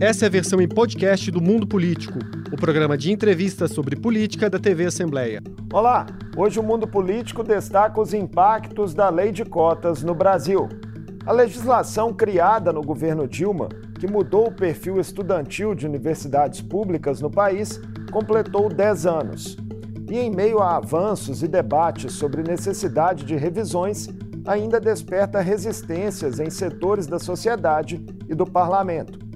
Essa 0.00 0.24
é 0.24 0.28
a 0.28 0.30
versão 0.30 0.62
em 0.62 0.66
podcast 0.66 1.30
do 1.30 1.42
Mundo 1.42 1.66
Político, 1.66 2.18
o 2.50 2.56
programa 2.56 2.96
de 2.96 3.12
entrevistas 3.12 3.70
sobre 3.70 3.94
política 3.94 4.48
da 4.48 4.58
TV 4.58 4.86
Assembleia. 4.86 5.42
Olá! 5.70 6.06
Hoje 6.34 6.58
o 6.58 6.62
Mundo 6.62 6.88
Político 6.88 7.44
destaca 7.44 8.00
os 8.00 8.14
impactos 8.14 8.94
da 8.94 9.10
lei 9.10 9.30
de 9.30 9.44
cotas 9.44 10.02
no 10.02 10.14
Brasil. 10.14 10.70
A 11.26 11.32
legislação 11.32 12.14
criada 12.14 12.72
no 12.72 12.80
governo 12.80 13.28
Dilma, 13.28 13.68
que 13.98 14.10
mudou 14.10 14.46
o 14.46 14.52
perfil 14.52 14.98
estudantil 14.98 15.74
de 15.74 15.84
universidades 15.84 16.62
públicas 16.62 17.20
no 17.20 17.30
país, 17.30 17.78
completou 18.10 18.70
10 18.70 19.04
anos. 19.04 19.58
E 20.10 20.18
em 20.18 20.30
meio 20.30 20.60
a 20.60 20.78
avanços 20.78 21.42
e 21.42 21.46
debates 21.46 22.14
sobre 22.14 22.42
necessidade 22.42 23.22
de 23.22 23.36
revisões, 23.36 24.08
ainda 24.46 24.80
desperta 24.80 25.42
resistências 25.42 26.40
em 26.40 26.48
setores 26.48 27.06
da 27.06 27.18
sociedade 27.18 28.02
e 28.26 28.34
do 28.34 28.46
parlamento. 28.46 29.29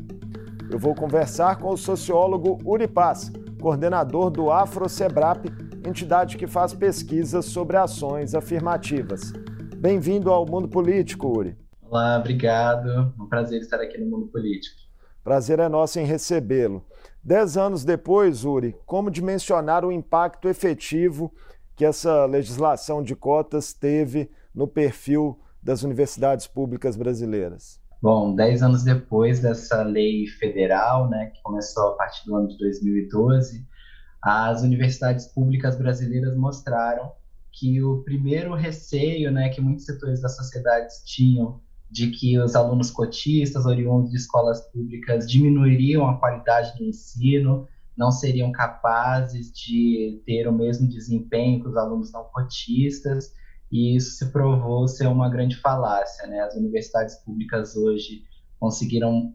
Eu 0.71 0.79
vou 0.79 0.95
conversar 0.95 1.57
com 1.59 1.71
o 1.71 1.77
sociólogo 1.77 2.59
Uri 2.65 2.89
Paz, 2.89 3.31
coordenador 3.61 4.31
do 4.31 4.51
AfroSebrap, 4.51 5.47
entidade 5.87 6.37
que 6.37 6.47
faz 6.47 6.73
pesquisas 6.73 7.45
sobre 7.45 7.77
ações 7.77 8.35
afirmativas. 8.35 9.33
Bem-vindo 9.77 10.31
ao 10.31 10.47
Mundo 10.47 10.69
Político, 10.69 11.29
Uri. 11.29 11.57
Olá, 11.83 12.19
obrigado. 12.19 12.91
É 12.91 13.01
um 13.23 13.29
prazer 13.29 13.61
estar 13.61 13.81
aqui 13.81 13.99
no 13.99 14.07
Mundo 14.07 14.27
Político. 14.27 14.77
Prazer 15.23 15.59
é 15.59 15.69
nosso 15.69 16.01
em 16.01 16.05
recebê-lo. 16.05 16.85
Dez 17.23 17.57
anos 17.57 17.85
depois, 17.85 18.45
Uri, 18.45 18.77
como 18.85 19.11
dimensionar 19.11 19.85
o 19.85 19.93
impacto 19.93 20.49
efetivo 20.49 21.33
que 21.77 21.85
essa 21.85 22.25
legislação 22.25 23.03
de 23.03 23.15
cotas 23.15 23.73
teve 23.73 24.31
no 24.55 24.67
perfil 24.67 25.39
das 25.63 25.83
universidades 25.83 26.47
públicas 26.47 26.97
brasileiras? 26.97 27.84
Bom, 28.05 28.35
dez 28.35 28.63
anos 28.63 28.85
depois 28.85 29.41
dessa 29.41 29.83
lei 29.83 30.27
federal, 30.27 31.09
né, 31.09 31.31
que 31.35 31.41
começou 31.43 31.89
a 31.89 31.97
partir 31.97 32.27
do 32.27 32.37
ano 32.37 32.49
de 32.49 32.59
2012, 32.59 33.67
as 34.21 34.61
universidades 34.61 35.25
públicas 35.29 35.75
brasileiras 35.79 36.37
mostraram 36.37 37.13
que 37.51 37.83
o 37.83 38.03
primeiro 38.03 38.55
receio, 38.55 39.33
né, 39.33 39.49
que 39.49 39.59
muitos 39.59 39.87
setores 39.87 40.21
da 40.21 40.29
sociedade 40.29 40.93
tinham 41.07 41.63
de 41.91 42.11
que 42.11 42.39
os 42.39 42.55
alunos 42.55 42.91
cotistas, 42.91 43.65
oriundos 43.65 44.11
de 44.11 44.19
escolas 44.19 44.61
públicas, 44.71 45.27
diminuiriam 45.27 46.07
a 46.07 46.19
qualidade 46.19 46.77
do 46.77 46.85
ensino, 46.85 47.67
não 47.97 48.11
seriam 48.11 48.53
capazes 48.53 49.51
de 49.51 50.21
ter 50.27 50.47
o 50.47 50.53
mesmo 50.53 50.87
desempenho 50.87 51.63
que 51.63 51.69
os 51.69 51.77
alunos 51.79 52.13
não 52.13 52.25
cotistas, 52.25 53.33
e 53.75 53.97
isso 53.97 54.13
se 54.13 54.31
provou 54.31 54.87
ser 54.87 55.09
uma 55.09 55.29
grande 55.29 55.57
falácia. 55.57 56.29
Né? 56.29 56.39
As 56.39 56.55
universidades 56.55 57.17
públicas 57.17 57.75
hoje 57.75 58.23
conseguiram 58.61 59.35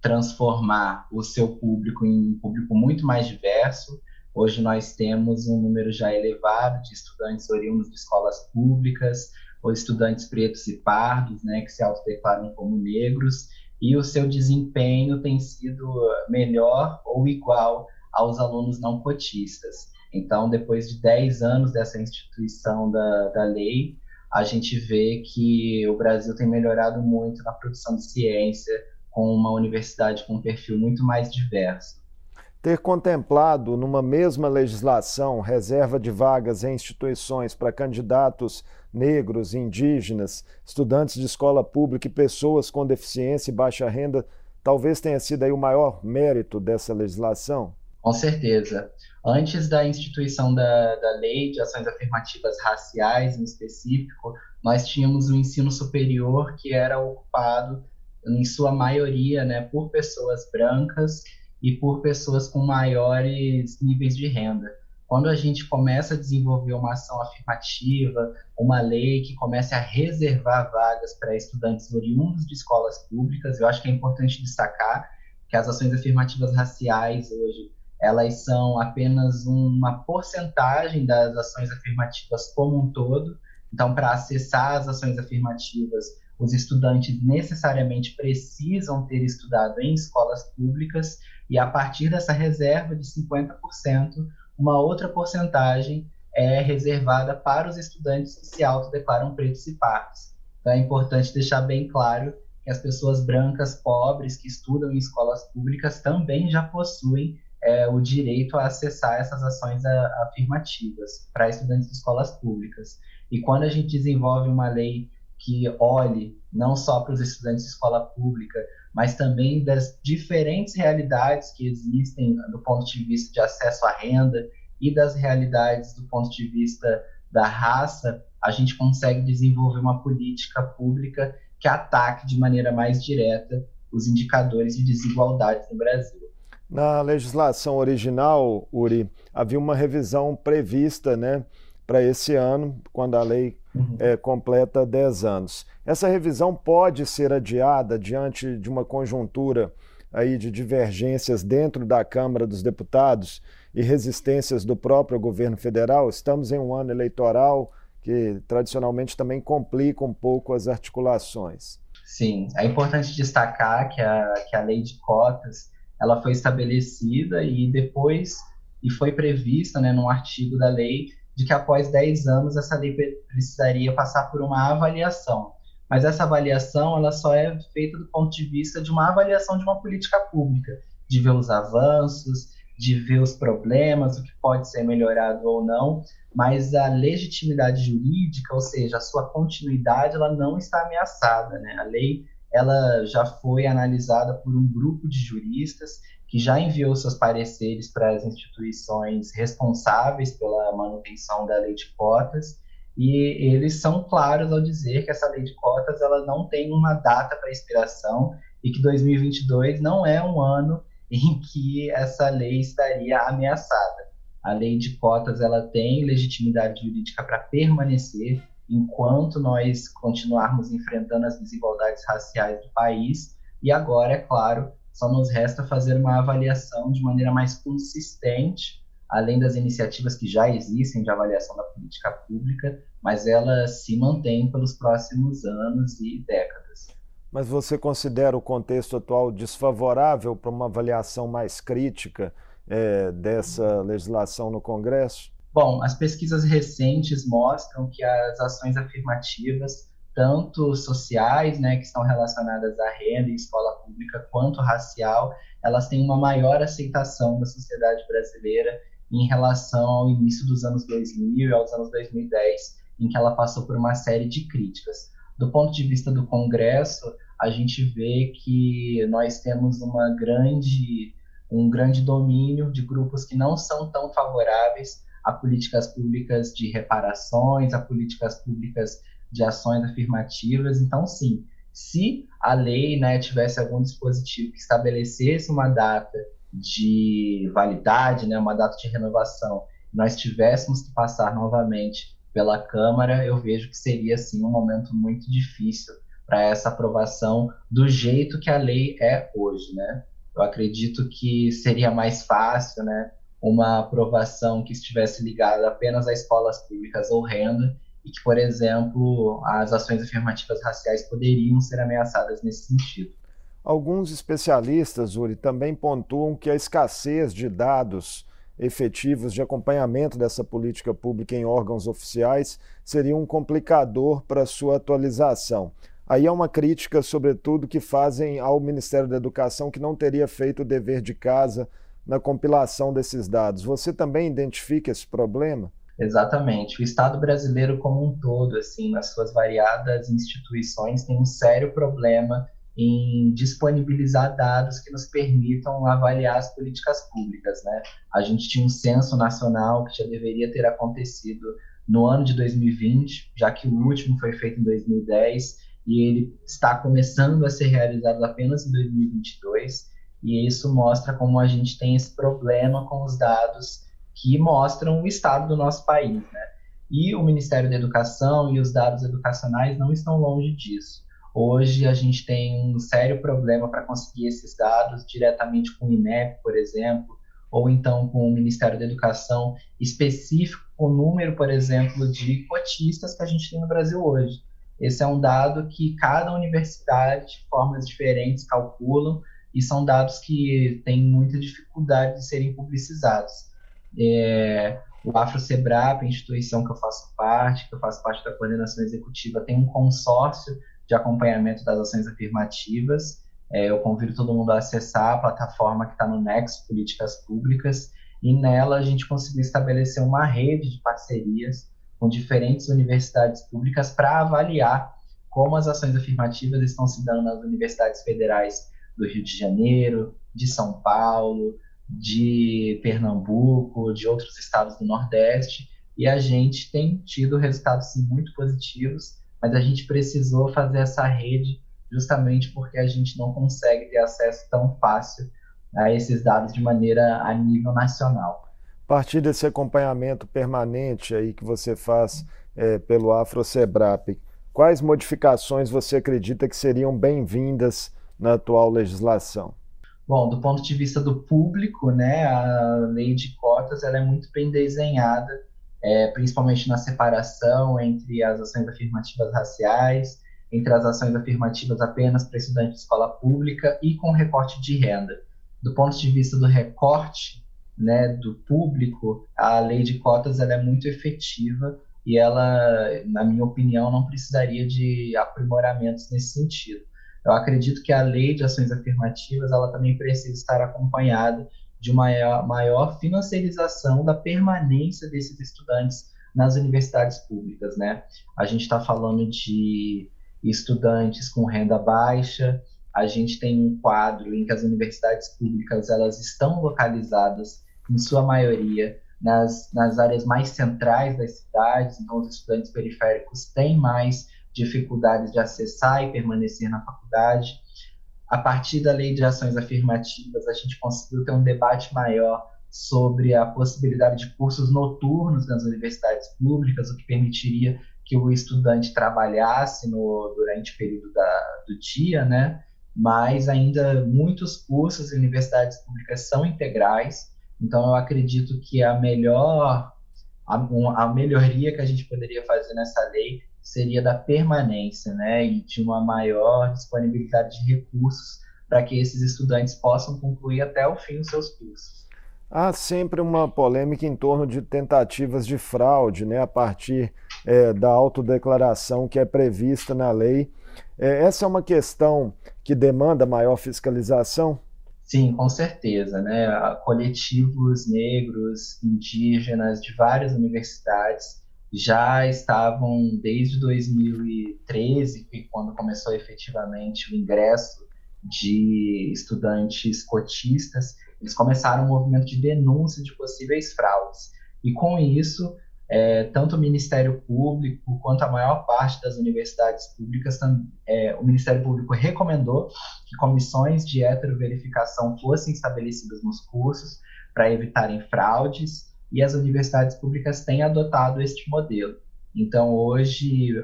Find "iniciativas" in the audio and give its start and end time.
229.54-230.16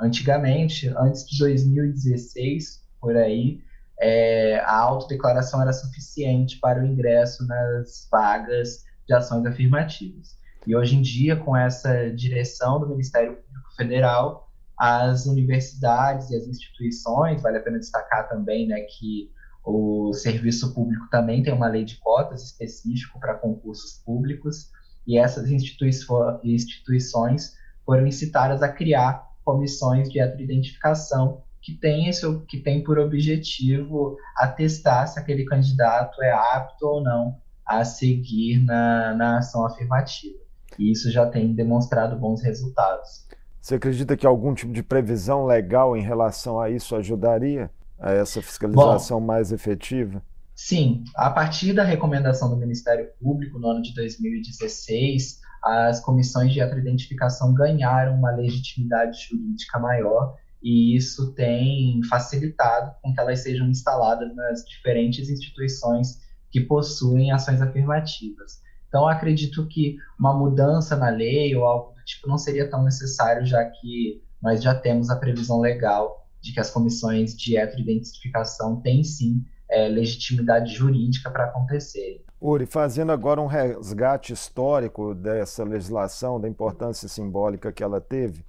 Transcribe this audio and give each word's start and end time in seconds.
antigamente, 0.00 0.88
antes 0.96 1.26
de 1.26 1.38
2016, 1.38 2.82
por 3.00 3.16
aí, 3.16 3.60
é, 4.00 4.58
a 4.60 4.76
autodeclaração 4.76 5.62
era 5.62 5.72
suficiente 5.72 6.58
para 6.58 6.82
o 6.82 6.86
ingresso 6.86 7.46
nas 7.46 8.08
vagas 8.10 8.84
de 9.06 9.14
ações 9.14 9.46
afirmativas. 9.46 10.36
E 10.66 10.74
hoje 10.74 10.96
em 10.96 11.02
dia, 11.02 11.36
com 11.36 11.56
essa 11.56 12.10
direção 12.10 12.80
do 12.80 12.88
Ministério 12.88 13.36
Público 13.36 13.74
Federal, 13.76 14.50
as 14.76 15.26
universidades 15.26 16.30
e 16.30 16.36
as 16.36 16.46
instituições, 16.46 17.42
vale 17.42 17.58
a 17.58 17.60
pena 17.60 17.78
destacar 17.78 18.28
também 18.28 18.66
né, 18.66 18.80
que 18.80 19.30
o 19.64 20.12
serviço 20.12 20.74
público 20.74 21.08
também 21.10 21.42
tem 21.42 21.52
uma 21.52 21.68
lei 21.68 21.84
de 21.84 21.96
cotas 21.98 22.42
específico 22.42 23.18
para 23.20 23.34
concursos 23.34 24.02
públicos, 24.04 24.70
e 25.06 25.18
essas 25.18 25.50
instituições 25.50 27.56
foram 27.84 28.06
incitadas 28.06 28.62
a 28.62 28.68
criar 28.68 29.28
comissões 29.44 30.10
de 30.10 30.18
heteroidentificação 30.18 31.42
que 31.60 31.74
tem, 31.74 32.08
esse, 32.08 32.26
que 32.46 32.58
tem 32.58 32.82
por 32.82 32.98
objetivo 32.98 34.16
atestar 34.36 35.06
se 35.08 35.18
aquele 35.18 35.44
candidato 35.44 36.22
é 36.22 36.30
apto 36.30 36.86
ou 36.86 37.02
não 37.02 37.36
a 37.64 37.84
seguir 37.84 38.62
na, 38.62 39.14
na 39.14 39.38
ação 39.38 39.64
afirmativa. 39.64 40.38
E 40.78 40.90
isso 40.90 41.10
já 41.10 41.26
tem 41.26 41.54
demonstrado 41.54 42.16
bons 42.16 42.42
resultados. 42.42 43.26
Você 43.60 43.76
acredita 43.76 44.14
que 44.14 44.26
algum 44.26 44.52
tipo 44.52 44.72
de 44.72 44.82
previsão 44.82 45.46
legal 45.46 45.96
em 45.96 46.02
relação 46.02 46.60
a 46.60 46.68
isso 46.68 46.94
ajudaria 46.94 47.70
a 47.98 48.12
essa 48.12 48.42
fiscalização 48.42 49.20
Bom, 49.20 49.26
mais 49.26 49.50
efetiva? 49.50 50.22
Sim, 50.54 51.02
a 51.16 51.30
partir 51.30 51.72
da 51.72 51.82
recomendação 51.82 52.48
do 52.48 52.56
Ministério 52.56 53.08
Público 53.20 53.58
no 53.58 53.68
ano 53.68 53.82
de 53.82 53.92
2016, 53.94 55.40
as 55.62 56.00
comissões 56.00 56.52
de 56.52 56.60
heteroidentificação 56.60 57.52
ganharam 57.52 58.14
uma 58.14 58.30
legitimidade 58.30 59.26
jurídica 59.28 59.78
maior 59.78 60.36
e 60.62 60.96
isso 60.96 61.32
tem 61.34 62.00
facilitado 62.04 62.94
com 63.02 63.12
que 63.12 63.20
elas 63.20 63.40
sejam 63.40 63.68
instaladas 63.68 64.34
nas 64.34 64.64
diferentes 64.64 65.28
instituições 65.28 66.20
que 66.50 66.60
possuem 66.60 67.32
ações 67.32 67.60
afirmativas. 67.60 68.62
Então, 68.88 69.08
acredito 69.08 69.66
que 69.66 69.96
uma 70.18 70.32
mudança 70.32 70.94
na 70.94 71.08
lei 71.08 71.54
ou 71.56 71.64
algo 71.64 71.94
do 71.94 72.04
tipo 72.04 72.28
não 72.28 72.38
seria 72.38 72.70
tão 72.70 72.84
necessário, 72.84 73.44
já 73.44 73.64
que 73.64 74.22
nós 74.40 74.62
já 74.62 74.74
temos 74.74 75.10
a 75.10 75.16
previsão 75.16 75.60
legal 75.60 76.28
de 76.40 76.52
que 76.52 76.60
as 76.60 76.70
comissões 76.70 77.36
de 77.36 77.56
heteroidentificação 77.56 78.80
têm 78.80 79.02
sim 79.02 79.44
é, 79.74 79.88
legitimidade 79.88 80.72
jurídica 80.72 81.30
para 81.30 81.44
acontecer. 81.44 82.22
Uri, 82.40 82.64
fazendo 82.64 83.10
agora 83.10 83.40
um 83.40 83.46
resgate 83.46 84.32
histórico 84.32 85.14
dessa 85.14 85.64
legislação, 85.64 86.40
da 86.40 86.48
importância 86.48 87.08
simbólica 87.08 87.72
que 87.72 87.82
ela 87.82 88.00
teve, 88.00 88.44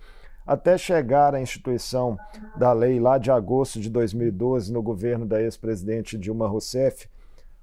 até 0.46 0.78
chegar 0.78 1.34
à 1.34 1.42
instituição 1.42 2.18
da 2.56 2.72
lei 2.72 3.00
lá 3.00 3.18
de 3.18 3.32
agosto 3.32 3.80
de 3.80 3.90
2012, 3.90 4.72
no 4.72 4.84
governo 4.84 5.26
da 5.26 5.42
ex-presidente 5.42 6.18
Dilma 6.18 6.48
Rousseff, 6.48 7.10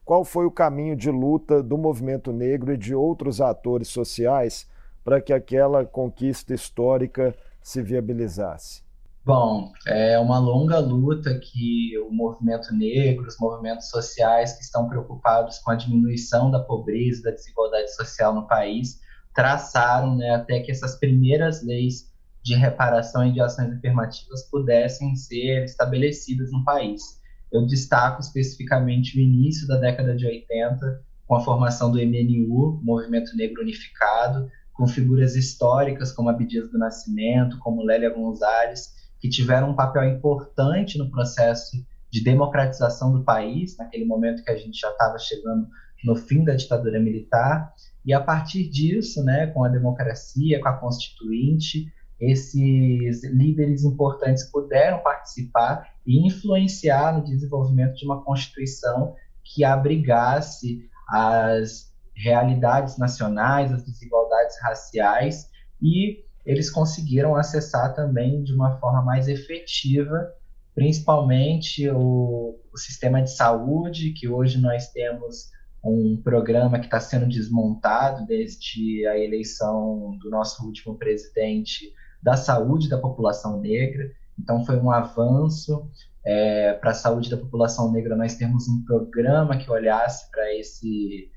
qual 0.05 0.25
foi 0.25 0.47
o 0.47 0.51
caminho 0.51 0.97
de 0.97 1.11
luta 1.11 1.63
do 1.63 1.79
movimento 1.79 2.33
negro 2.33 2.73
e 2.73 2.77
de 2.77 2.95
outros 2.95 3.41
atores 3.41 3.87
sociais 3.87 4.69
para 5.05 5.21
que 5.21 5.33
aquela 5.33 5.85
conquista 5.85 6.53
histórica 6.53 7.33
se 7.63 7.81
viabilizasse? 7.81 8.83
Bom, 9.25 9.73
é 9.87 10.19
uma 10.19 10.41
longa 10.41 10.81
luta 10.81 11.39
que 11.39 11.97
o 11.99 12.11
movimento 12.11 12.75
negro, 12.75 13.29
os 13.29 13.39
movimentos 13.39 13.89
sociais 13.89 14.55
que 14.55 14.65
estão 14.65 14.89
preocupados 14.89 15.59
com 15.59 15.71
a 15.71 15.77
diminuição 15.77 16.51
da 16.51 16.59
pobreza, 16.59 17.23
da 17.23 17.31
desigualdade 17.31 17.95
social 17.95 18.35
no 18.35 18.49
país, 18.49 19.01
traçaram 19.33 20.17
né, 20.17 20.31
até 20.31 20.59
que 20.59 20.73
essas 20.73 20.99
primeiras 20.99 21.65
leis 21.65 22.11
de 22.43 22.57
reparação 22.57 23.25
e 23.25 23.33
de 23.33 23.41
ações 23.41 23.73
afirmativas 23.73 24.43
pudessem 24.51 25.15
ser 25.15 25.63
estabelecidas 25.65 26.51
no 26.51 26.65
país. 26.65 27.21
Eu 27.53 27.65
destaco 27.65 28.21
especificamente 28.21 29.17
o 29.17 29.21
início 29.21 29.69
da 29.69 29.77
década 29.77 30.17
de 30.17 30.27
80, 30.27 31.01
com 31.29 31.37
a 31.37 31.41
formação 31.41 31.93
do 31.93 31.99
MNU, 31.99 32.81
Movimento 32.83 33.37
Negro 33.37 33.63
Unificado, 33.63 34.51
com 34.73 34.89
figuras 34.89 35.37
históricas 35.37 36.11
como 36.11 36.29
Abdias 36.29 36.69
do 36.73 36.79
Nascimento, 36.79 37.57
como 37.61 37.85
Lélia 37.85 38.11
Gonzalez, 38.11 39.01
que 39.23 39.29
tiveram 39.29 39.71
um 39.71 39.77
papel 39.77 40.03
importante 40.03 40.99
no 40.99 41.09
processo 41.09 41.77
de 42.11 42.25
democratização 42.25 43.13
do 43.13 43.23
país, 43.23 43.77
naquele 43.77 44.05
momento 44.05 44.43
que 44.43 44.51
a 44.51 44.57
gente 44.57 44.81
já 44.81 44.91
estava 44.91 45.17
chegando 45.17 45.69
no 46.05 46.17
fim 46.17 46.43
da 46.43 46.57
ditadura 46.57 46.99
militar, 46.99 47.73
e 48.05 48.13
a 48.13 48.21
partir 48.21 48.69
disso, 48.69 49.23
né, 49.23 49.47
com 49.47 49.63
a 49.63 49.69
democracia, 49.69 50.61
com 50.61 50.69
a 50.69 50.73
Constituinte, 50.73 51.87
esses 52.19 53.23
líderes 53.23 53.85
importantes 53.85 54.51
puderam 54.51 54.99
participar 54.99 55.89
e 56.05 56.27
influenciar 56.27 57.17
no 57.17 57.25
desenvolvimento 57.25 57.95
de 57.95 58.05
uma 58.05 58.25
Constituição 58.25 59.15
que 59.45 59.63
abrigasse 59.63 60.85
as 61.09 61.93
realidades 62.13 62.99
nacionais, 62.99 63.73
as 63.73 63.85
desigualdades 63.85 64.61
raciais 64.61 65.49
e 65.81 66.25
eles 66.45 66.71
conseguiram 66.71 67.37
acessar 67.37 67.95
também 67.95 68.43
de 68.43 68.53
uma 68.53 68.79
forma 68.79 69.03
mais 69.03 69.29
efetiva, 69.29 70.33
principalmente 70.75 71.89
o, 71.91 72.59
o 72.73 72.77
sistema 72.77 73.23
de 73.23 73.31
saúde, 73.31 74.13
que 74.13 74.29
hoje 74.29 74.59
nós 74.59 74.89
temos 74.89 75.51
um 75.85 76.17
programa 76.23 76.79
que 76.79 76.87
está 76.87 77.01
sendo 77.01 77.27
desmontado 77.27 78.25
desde 78.27 79.07
a 79.07 79.19
eleição 79.19 80.17
do 80.21 80.31
nosso 80.31 80.65
último 80.65 80.97
presidente 80.97 81.93
da 82.23 82.37
saúde 82.37 82.89
da 82.89 82.99
população 82.99 83.61
negra. 83.61 84.11
Então, 84.39 84.65
foi 84.65 84.77
um 84.79 84.91
avanço 84.91 85.91
é, 86.25 86.73
para 86.75 86.93
a 86.93 86.95
saúde 86.95 87.29
da 87.29 87.37
população 87.37 87.91
negra. 87.91 88.17
Nós 88.17 88.37
temos 88.37 88.69
um 88.69 88.85
programa 88.85 89.57
que 89.57 89.71
olhasse 89.71 90.31
para 90.31 90.55
esse, 90.55 91.31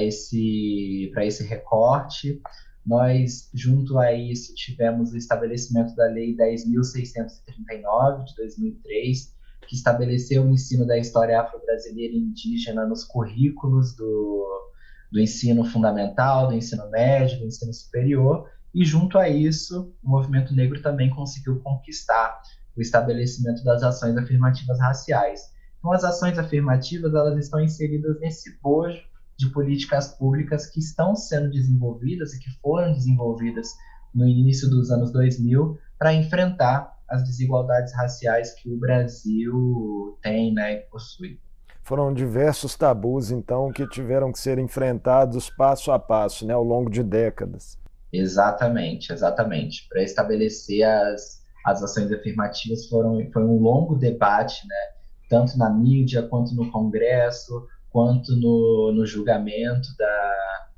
esse, 0.00 1.12
esse 1.16 1.44
recorte. 1.44 2.40
Nós, 2.86 3.50
junto 3.52 3.98
a 3.98 4.12
isso, 4.12 4.54
tivemos 4.54 5.12
o 5.12 5.16
estabelecimento 5.16 5.96
da 5.96 6.06
Lei 6.06 6.36
10.639 6.36 8.24
de 8.24 8.34
2003, 8.36 9.34
que 9.66 9.74
estabeleceu 9.74 10.44
o 10.44 10.50
ensino 10.50 10.86
da 10.86 10.96
história 10.96 11.40
afro-brasileira 11.40 12.14
e 12.14 12.18
indígena 12.18 12.86
nos 12.86 13.02
currículos 13.02 13.96
do, 13.96 14.70
do 15.10 15.18
ensino 15.20 15.64
fundamental, 15.64 16.46
do 16.46 16.54
ensino 16.54 16.88
médio, 16.90 17.40
do 17.40 17.46
ensino 17.46 17.74
superior, 17.74 18.48
e 18.72 18.84
junto 18.84 19.18
a 19.18 19.28
isso, 19.28 19.92
o 20.00 20.08
movimento 20.08 20.54
negro 20.54 20.80
também 20.80 21.10
conseguiu 21.10 21.58
conquistar 21.60 22.40
o 22.76 22.80
estabelecimento 22.80 23.64
das 23.64 23.82
ações 23.82 24.16
afirmativas 24.16 24.78
raciais. 24.78 25.40
Então, 25.78 25.92
as 25.92 26.04
ações 26.04 26.38
afirmativas 26.38 27.12
elas 27.12 27.36
estão 27.38 27.60
inseridas 27.60 28.20
nesse 28.20 28.60
bojo 28.60 29.02
de 29.38 29.50
políticas 29.50 30.08
públicas 30.16 30.66
que 30.66 30.80
estão 30.80 31.14
sendo 31.14 31.50
desenvolvidas 31.50 32.32
e 32.34 32.40
que 32.40 32.50
foram 32.60 32.92
desenvolvidas 32.92 33.68
no 34.14 34.26
início 34.26 34.68
dos 34.68 34.90
anos 34.90 35.12
2000 35.12 35.78
para 35.98 36.14
enfrentar 36.14 36.96
as 37.08 37.22
desigualdades 37.22 37.94
raciais 37.94 38.52
que 38.54 38.68
o 38.70 38.78
Brasil 38.78 40.18
tem 40.22 40.52
né, 40.52 40.74
e 40.74 40.76
possui. 40.90 41.38
Foram 41.82 42.12
diversos 42.12 42.74
tabus, 42.74 43.30
então, 43.30 43.70
que 43.70 43.86
tiveram 43.88 44.32
que 44.32 44.40
ser 44.40 44.58
enfrentados 44.58 45.48
passo 45.50 45.92
a 45.92 45.98
passo, 45.98 46.44
né, 46.44 46.52
ao 46.52 46.64
longo 46.64 46.90
de 46.90 47.02
décadas. 47.02 47.78
Exatamente, 48.12 49.12
exatamente. 49.12 49.86
Para 49.88 50.02
estabelecer 50.02 50.82
as, 50.82 51.42
as 51.64 51.82
ações 51.82 52.10
afirmativas 52.10 52.88
foram, 52.88 53.18
foi 53.32 53.44
um 53.44 53.60
longo 53.60 53.94
debate, 53.94 54.66
né, 54.66 54.74
tanto 55.28 55.56
na 55.56 55.70
mídia 55.70 56.22
quanto 56.22 56.54
no 56.54 56.70
Congresso, 56.72 57.68
quanto 57.96 58.36
no, 58.36 58.92
no 58.92 59.06
julgamento 59.06 59.88
da, 59.96 60.68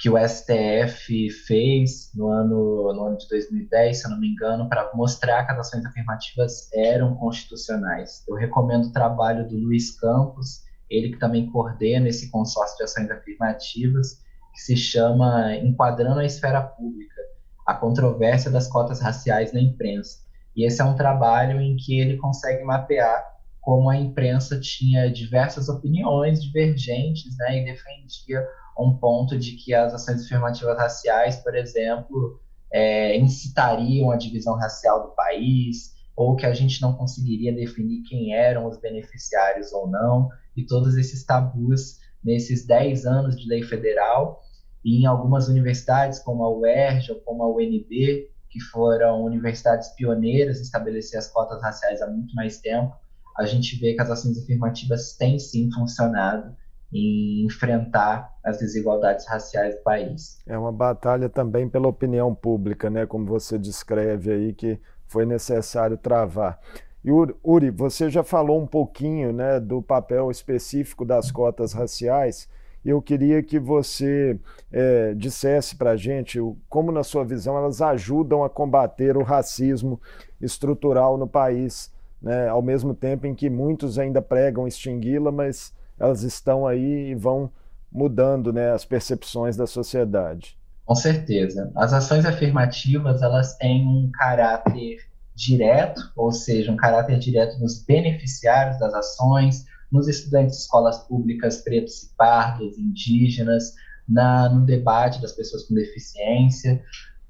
que 0.00 0.10
o 0.10 0.18
STF 0.18 1.30
fez 1.46 2.10
no 2.16 2.26
ano, 2.26 2.92
no 2.92 3.04
ano 3.04 3.16
de 3.16 3.28
2010, 3.28 3.96
se 3.96 4.04
eu 4.04 4.10
não 4.10 4.18
me 4.18 4.26
engano, 4.26 4.68
para 4.68 4.90
mostrar 4.92 5.46
que 5.46 5.52
as 5.52 5.58
ações 5.60 5.86
afirmativas 5.86 6.68
eram 6.74 7.14
constitucionais. 7.14 8.24
Eu 8.28 8.34
recomendo 8.34 8.86
o 8.86 8.92
trabalho 8.92 9.46
do 9.46 9.56
Luiz 9.56 9.96
Campos, 10.00 10.64
ele 10.90 11.10
que 11.10 11.18
também 11.20 11.48
coordena 11.48 12.08
esse 12.08 12.28
consórcio 12.28 12.76
de 12.76 12.82
ações 12.82 13.08
afirmativas, 13.08 14.18
que 14.52 14.62
se 14.62 14.76
chama 14.76 15.54
Enquadrando 15.54 16.18
a 16.18 16.26
Esfera 16.26 16.60
Pública, 16.60 17.22
a 17.64 17.74
controvérsia 17.74 18.50
das 18.50 18.66
cotas 18.66 19.00
raciais 19.00 19.52
na 19.52 19.60
imprensa. 19.60 20.18
E 20.56 20.66
esse 20.66 20.82
é 20.82 20.84
um 20.84 20.96
trabalho 20.96 21.60
em 21.60 21.76
que 21.76 22.00
ele 22.00 22.16
consegue 22.16 22.64
mapear 22.64 23.31
como 23.62 23.88
a 23.88 23.96
imprensa 23.96 24.58
tinha 24.58 25.10
diversas 25.10 25.68
opiniões 25.68 26.42
divergentes 26.42 27.36
né, 27.38 27.62
e 27.62 27.64
defendia 27.64 28.44
um 28.76 28.96
ponto 28.96 29.38
de 29.38 29.52
que 29.52 29.72
as 29.72 29.94
ações 29.94 30.24
afirmativas 30.24 30.76
raciais, 30.76 31.36
por 31.36 31.54
exemplo, 31.54 32.40
é, 32.72 33.16
incitariam 33.16 34.10
a 34.10 34.16
divisão 34.16 34.56
racial 34.56 35.04
do 35.06 35.14
país, 35.14 35.92
ou 36.16 36.34
que 36.34 36.44
a 36.44 36.52
gente 36.52 36.82
não 36.82 36.94
conseguiria 36.94 37.54
definir 37.54 38.02
quem 38.02 38.34
eram 38.34 38.66
os 38.66 38.78
beneficiários 38.78 39.72
ou 39.72 39.88
não, 39.88 40.28
e 40.56 40.66
todos 40.66 40.96
esses 40.96 41.24
tabus 41.24 42.00
nesses 42.24 42.66
10 42.66 43.06
anos 43.06 43.36
de 43.36 43.48
lei 43.48 43.62
federal, 43.62 44.42
e 44.84 45.02
em 45.02 45.06
algumas 45.06 45.46
universidades, 45.46 46.18
como 46.18 46.44
a 46.44 46.52
UERJ 46.52 47.12
ou 47.12 47.20
como 47.20 47.44
a 47.44 47.48
UNB, 47.48 48.28
que 48.50 48.60
foram 48.72 49.22
universidades 49.22 49.90
pioneiras 49.90 50.58
em 50.58 50.62
estabelecer 50.62 51.18
as 51.18 51.28
cotas 51.28 51.62
raciais 51.62 52.02
há 52.02 52.08
muito 52.08 52.34
mais 52.34 52.58
tempo, 52.58 52.92
a 53.36 53.44
gente 53.46 53.78
vê 53.78 53.94
que 53.94 54.02
as 54.02 54.10
ações 54.10 54.42
afirmativas 54.42 55.14
têm 55.16 55.38
sim 55.38 55.70
funcionado 55.72 56.54
em 56.92 57.44
enfrentar 57.46 58.30
as 58.44 58.58
desigualdades 58.58 59.26
raciais 59.26 59.74
do 59.76 59.82
país. 59.82 60.38
É 60.46 60.58
uma 60.58 60.72
batalha 60.72 61.28
também 61.28 61.68
pela 61.68 61.88
opinião 61.88 62.34
pública, 62.34 62.90
né, 62.90 63.06
como 63.06 63.24
você 63.24 63.58
descreve 63.58 64.30
aí 64.30 64.52
que 64.52 64.78
foi 65.06 65.24
necessário 65.24 65.96
travar. 65.96 66.58
E 67.04 67.10
Uri, 67.10 67.70
você 67.70 68.08
já 68.08 68.22
falou 68.22 68.60
um 68.60 68.66
pouquinho, 68.66 69.32
né, 69.32 69.58
do 69.58 69.82
papel 69.82 70.30
específico 70.30 71.04
das 71.04 71.30
cotas 71.32 71.72
raciais. 71.72 72.48
Eu 72.84 73.00
queria 73.00 73.42
que 73.42 73.58
você 73.58 74.38
é, 74.70 75.14
dissesse 75.14 75.76
para 75.76 75.92
a 75.92 75.96
gente 75.96 76.38
como, 76.68 76.92
na 76.92 77.02
sua 77.02 77.24
visão, 77.24 77.56
elas 77.56 77.80
ajudam 77.80 78.44
a 78.44 78.50
combater 78.50 79.16
o 79.16 79.22
racismo 79.22 80.00
estrutural 80.40 81.16
no 81.16 81.26
país, 81.26 81.92
né, 82.22 82.48
ao 82.48 82.62
mesmo 82.62 82.94
tempo 82.94 83.26
em 83.26 83.34
que 83.34 83.50
muitos 83.50 83.98
ainda 83.98 84.22
pregam 84.22 84.66
extingui-la, 84.66 85.32
mas 85.32 85.74
elas 85.98 86.22
estão 86.22 86.66
aí 86.66 87.10
e 87.10 87.14
vão 87.14 87.50
mudando 87.90 88.52
né, 88.52 88.70
as 88.70 88.84
percepções 88.84 89.56
da 89.56 89.66
sociedade. 89.66 90.56
Com 90.84 90.94
certeza. 90.94 91.70
As 91.76 91.92
ações 91.92 92.24
afirmativas 92.24 93.22
elas 93.22 93.56
têm 93.56 93.86
um 93.86 94.10
caráter 94.12 94.98
direto, 95.34 96.00
ou 96.16 96.32
seja, 96.32 96.70
um 96.70 96.76
caráter 96.76 97.18
direto 97.18 97.58
nos 97.58 97.84
beneficiários 97.84 98.78
das 98.78 98.92
ações, 98.94 99.64
nos 99.90 100.08
estudantes 100.08 100.56
de 100.56 100.62
escolas 100.62 100.98
públicas 101.06 101.62
pretos 101.62 102.02
e 102.02 102.16
pardos, 102.16 102.78
indígenas, 102.78 103.74
na, 104.08 104.48
no 104.48 104.64
debate 104.64 105.20
das 105.20 105.32
pessoas 105.32 105.64
com 105.64 105.74
deficiência, 105.74 106.82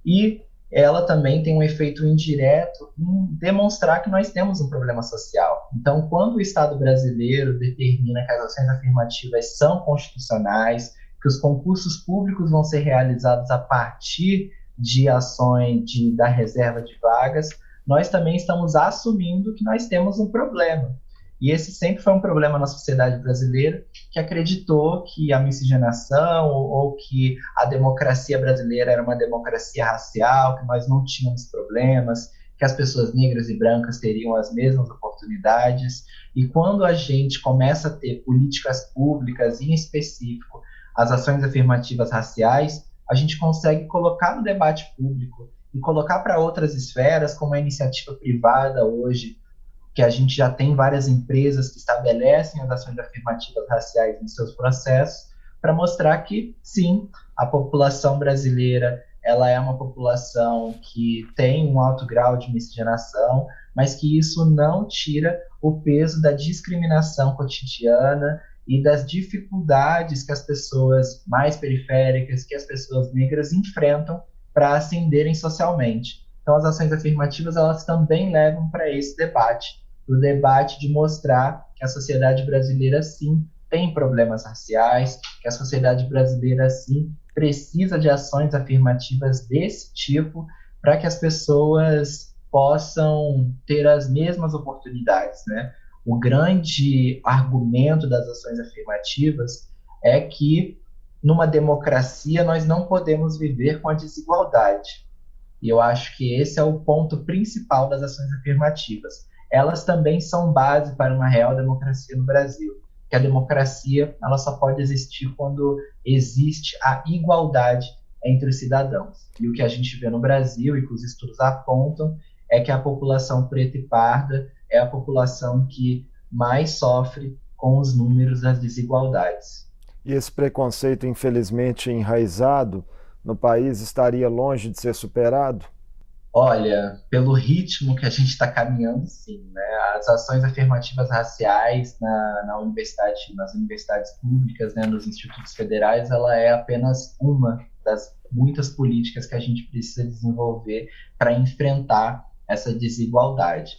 e 0.05 0.43
ela 0.73 1.05
também 1.07 1.43
tem 1.43 1.55
um 1.55 1.63
efeito 1.63 2.07
indireto 2.07 2.93
em 2.99 3.37
demonstrar 3.39 4.03
que 4.03 4.09
nós 4.09 4.31
temos 4.31 4.59
um 4.61 4.71
problema 4.71 5.03
social. 5.03 5.69
Então, 5.77 6.09
quando 6.09 6.37
o 6.37 6.41
Estado 6.41 6.79
brasileiro 6.79 7.59
determina 7.59 8.25
que 8.25 8.33
as 8.33 8.47
ações 8.47 8.69
afirmativas 8.71 9.59
são 9.59 9.81
constitucionais, 9.81 10.95
que 11.21 11.29
os 11.29 11.39
concursos 11.39 11.99
públicos 11.99 12.51
vão 12.51 12.65
ser 12.65 12.81
realizados 12.81 13.51
a 13.51 13.59
partir 13.59 14.51
de 14.79 15.09
ações 15.11 15.85
de, 15.85 16.17
da 16.17 16.27
reserva 16.27 16.81
de 16.81 16.99
vagas, 17.01 17.51
nós 17.87 18.09
também 18.09 18.37
estamos 18.37 18.75
assumindo 18.75 19.55
que 19.55 19.65
nós 19.65 19.87
temos 19.89 20.19
um 20.19 20.31
problema. 20.31 20.97
E 21.43 21.51
esse 21.51 21.73
sempre 21.73 22.01
foi 22.01 22.13
um 22.13 22.21
problema 22.21 22.57
na 22.57 22.67
sociedade 22.67 23.21
brasileira, 23.21 23.85
que 24.13 24.21
acreditou 24.21 25.03
que 25.03 25.33
a 25.33 25.41
miscigenação 25.41 26.47
ou, 26.47 26.71
ou, 26.71 26.95
que 26.95 27.37
a 27.57 27.65
democracia 27.65 28.39
brasileira 28.39 28.93
era 28.93 29.03
uma 29.03 29.17
democracia 29.17 29.85
racial, 29.87 30.57
que 30.57 30.67
nós 30.67 30.89
não 30.89 31.05
tínhamos 31.05 31.47
problemas, 31.47 32.31
que 32.57 32.65
as 32.65 32.73
pessoas 32.73 33.13
negras 33.13 33.49
e 33.49 33.59
brancas 33.59 33.99
teriam 33.99 34.37
as 34.37 34.55
mesmas 34.55 34.89
oportunidades. 34.89 36.05
E 36.37 36.47
quando 36.47 36.85
a 36.85 36.93
gente 36.93 37.43
começa 37.43 37.89
a 37.89 37.97
ter 37.97 38.23
políticas 38.25 38.93
públicas, 38.95 39.61
em 39.61 39.75
específico 39.75 40.63
as 40.95 41.11
ações 41.11 41.43
afirmativas 41.43 42.13
raciais, 42.13 42.89
a 43.11 43.17
gente 43.17 43.37
consegue 43.37 43.89
colocar 43.89 44.37
no 44.37 44.45
debate 44.45 44.95
público 44.97 45.51
e 45.75 45.81
colocar 45.81 46.21
para 46.21 46.39
outras 46.39 46.73
esferas, 46.77 47.35
como 47.35 47.55
a 47.55 47.59
iniciativa 47.59 48.15
privada 48.15 48.85
hoje, 48.85 49.42
que 49.95 50.03
a 50.03 50.09
gente 50.09 50.35
já 50.35 50.51
tem 50.51 50.75
várias 50.75 51.07
empresas 51.09 51.71
que 51.71 51.79
estabelecem 51.79 52.63
as 52.63 52.71
ações 52.71 52.99
afirmativas 52.99 53.69
raciais 53.69 54.21
em 54.23 54.29
seus 54.29 54.53
processos, 54.55 55.31
para 55.61 55.73
mostrar 55.73 56.19
que, 56.23 56.57
sim, 56.63 57.09
a 57.37 57.47
população 57.47 58.19
brasileira 58.19 59.05
ela 59.25 59.49
é 59.49 59.59
uma 59.61 59.79
população 59.79 60.75
que 60.83 61.25
tem 61.37 61.73
um 61.73 61.79
alto 61.79 62.05
grau 62.07 62.37
de 62.37 62.53
miscigenação, 62.53 63.47
mas 63.75 63.95
que 63.95 64.19
isso 64.19 64.45
não 64.51 64.87
tira 64.89 65.41
o 65.61 65.81
peso 65.81 66.21
da 66.21 66.33
discriminação 66.33 67.37
cotidiana 67.37 68.43
e 68.67 68.83
das 68.83 69.07
dificuldades 69.07 70.25
que 70.25 70.33
as 70.33 70.43
pessoas 70.43 71.23
mais 71.27 71.57
periféricas, 71.57 72.45
que 72.45 72.55
as 72.55 72.65
pessoas 72.65 73.13
negras 73.15 73.53
enfrentam 73.53 74.21
para 74.53 74.75
ascenderem 74.75 75.35
socialmente. 75.35 76.27
Então, 76.43 76.57
as 76.57 76.65
ações 76.65 76.93
afirmativas 76.93 77.57
elas 77.57 77.85
também 77.85 78.33
levam 78.33 78.69
para 78.71 78.91
esse 78.91 79.17
debate 79.17 79.82
o 80.09 80.17
debate 80.17 80.79
de 80.79 80.89
mostrar 80.89 81.67
que 81.75 81.85
a 81.85 81.89
sociedade 81.89 82.45
brasileira, 82.45 83.03
sim, 83.03 83.47
tem 83.71 83.95
problemas 83.95 84.45
raciais, 84.45 85.19
que 85.41 85.49
a 85.49 85.51
sociedade 85.51 86.07
brasileira, 86.07 86.69
sim, 86.69 87.15
precisa 87.35 87.99
de 87.99 88.11
ações 88.11 88.55
afirmativas 88.55 89.47
desse 89.47 89.93
tipo 89.95 90.47
para 90.81 90.97
que 90.97 91.07
as 91.07 91.17
pessoas 91.17 92.35
possam 92.51 93.55
ter 93.67 93.87
as 93.87 94.11
mesmas 94.11 94.53
oportunidades, 94.53 95.43
né? 95.47 95.73
O 96.05 96.19
grande 96.19 97.21
argumento 97.25 98.09
das 98.09 98.29
ações 98.29 98.59
afirmativas 98.61 99.71
é 100.05 100.21
que 100.21 100.79
numa 101.23 101.47
democracia 101.47 102.43
nós 102.43 102.67
não 102.67 102.87
podemos 102.87 103.39
viver 103.39 103.81
com 103.81 103.89
a 103.89 103.95
desigualdade. 103.95 105.07
E 105.63 105.69
eu 105.69 105.81
acho 105.81 106.17
que 106.17 106.35
esse 106.35 106.59
é 106.59 106.63
o 106.63 106.81
ponto 106.81 107.19
principal 107.19 107.89
das 107.89 108.03
ações 108.03 108.31
afirmativas 108.33 109.27
elas 109.53 109.85
também 109.85 110.19
são 110.19 110.51
base 110.51 110.97
para 110.97 111.15
uma 111.15 111.29
real 111.29 111.55
democracia 111.55 112.17
no 112.17 112.25
Brasil. 112.25 112.73
Que 113.11 113.17
a 113.17 113.19
democracia 113.19 114.17
ela 114.25 114.39
só 114.39 114.57
pode 114.57 114.81
existir 114.81 115.29
quando 115.37 115.79
existe 116.03 116.75
a 116.83 117.05
igualdade 117.07 117.87
entre 118.25 118.49
os 118.49 118.59
cidadãos. 118.59 119.29
E 119.39 119.47
o 119.47 119.53
que 119.53 119.61
a 119.61 119.69
gente 119.69 119.95
vê 120.01 120.09
no 120.09 120.19
Brasil 120.19 120.75
e 120.77 120.87
que 120.87 120.95
os 120.95 121.05
estudos 121.05 121.39
apontam 121.39 122.17
é 122.51 122.61
que 122.61 122.71
a 122.71 122.79
população 122.79 123.47
preta 123.47 123.77
e 123.77 123.83
parda 123.83 124.51
é 124.71 124.79
a 124.79 124.87
população 124.87 125.67
que 125.67 126.09
mais 126.31 126.71
sofre 126.71 127.39
com 127.55 127.79
os 127.79 127.95
números 127.95 128.41
das 128.41 128.59
desigualdades. 128.59 129.71
E 130.03 130.15
esse 130.15 130.33
preconceito, 130.33 131.07
infelizmente 131.07 131.91
enraizado 131.91 132.83
no 133.23 133.37
país, 133.37 133.81
estaria 133.81 134.29
longe 134.29 134.71
de 134.71 134.81
ser 134.81 134.95
superado? 134.95 135.67
Olha, 136.35 136.99
pelo 137.11 137.35
ritmo 137.35 137.95
que 137.95 138.07
a 138.07 138.11
gente 138.11 138.31
está 138.31 138.51
caminhando, 138.51 139.07
sim, 139.07 139.51
né? 139.53 139.63
As 139.97 140.09
ações 140.09 140.43
afirmativas 140.43 141.11
raciais 141.11 141.99
na, 142.01 142.45
na 142.47 142.59
universidade, 142.59 143.35
nas 143.35 143.55
universidades 143.55 144.11
públicas, 144.13 144.75
né, 144.75 144.87
nos 144.87 145.07
institutos 145.07 145.55
federais, 145.55 146.11
ela 146.11 146.35
é 146.35 146.51
apenas 146.53 147.15
uma 147.21 147.63
das 147.85 148.17
muitas 148.33 148.71
políticas 148.71 149.27
que 149.27 149.35
a 149.35 149.39
gente 149.39 149.65
precisa 149.65 150.09
desenvolver 150.09 150.89
para 151.19 151.35
enfrentar 151.35 152.25
essa 152.49 152.73
desigualdade. 152.73 153.77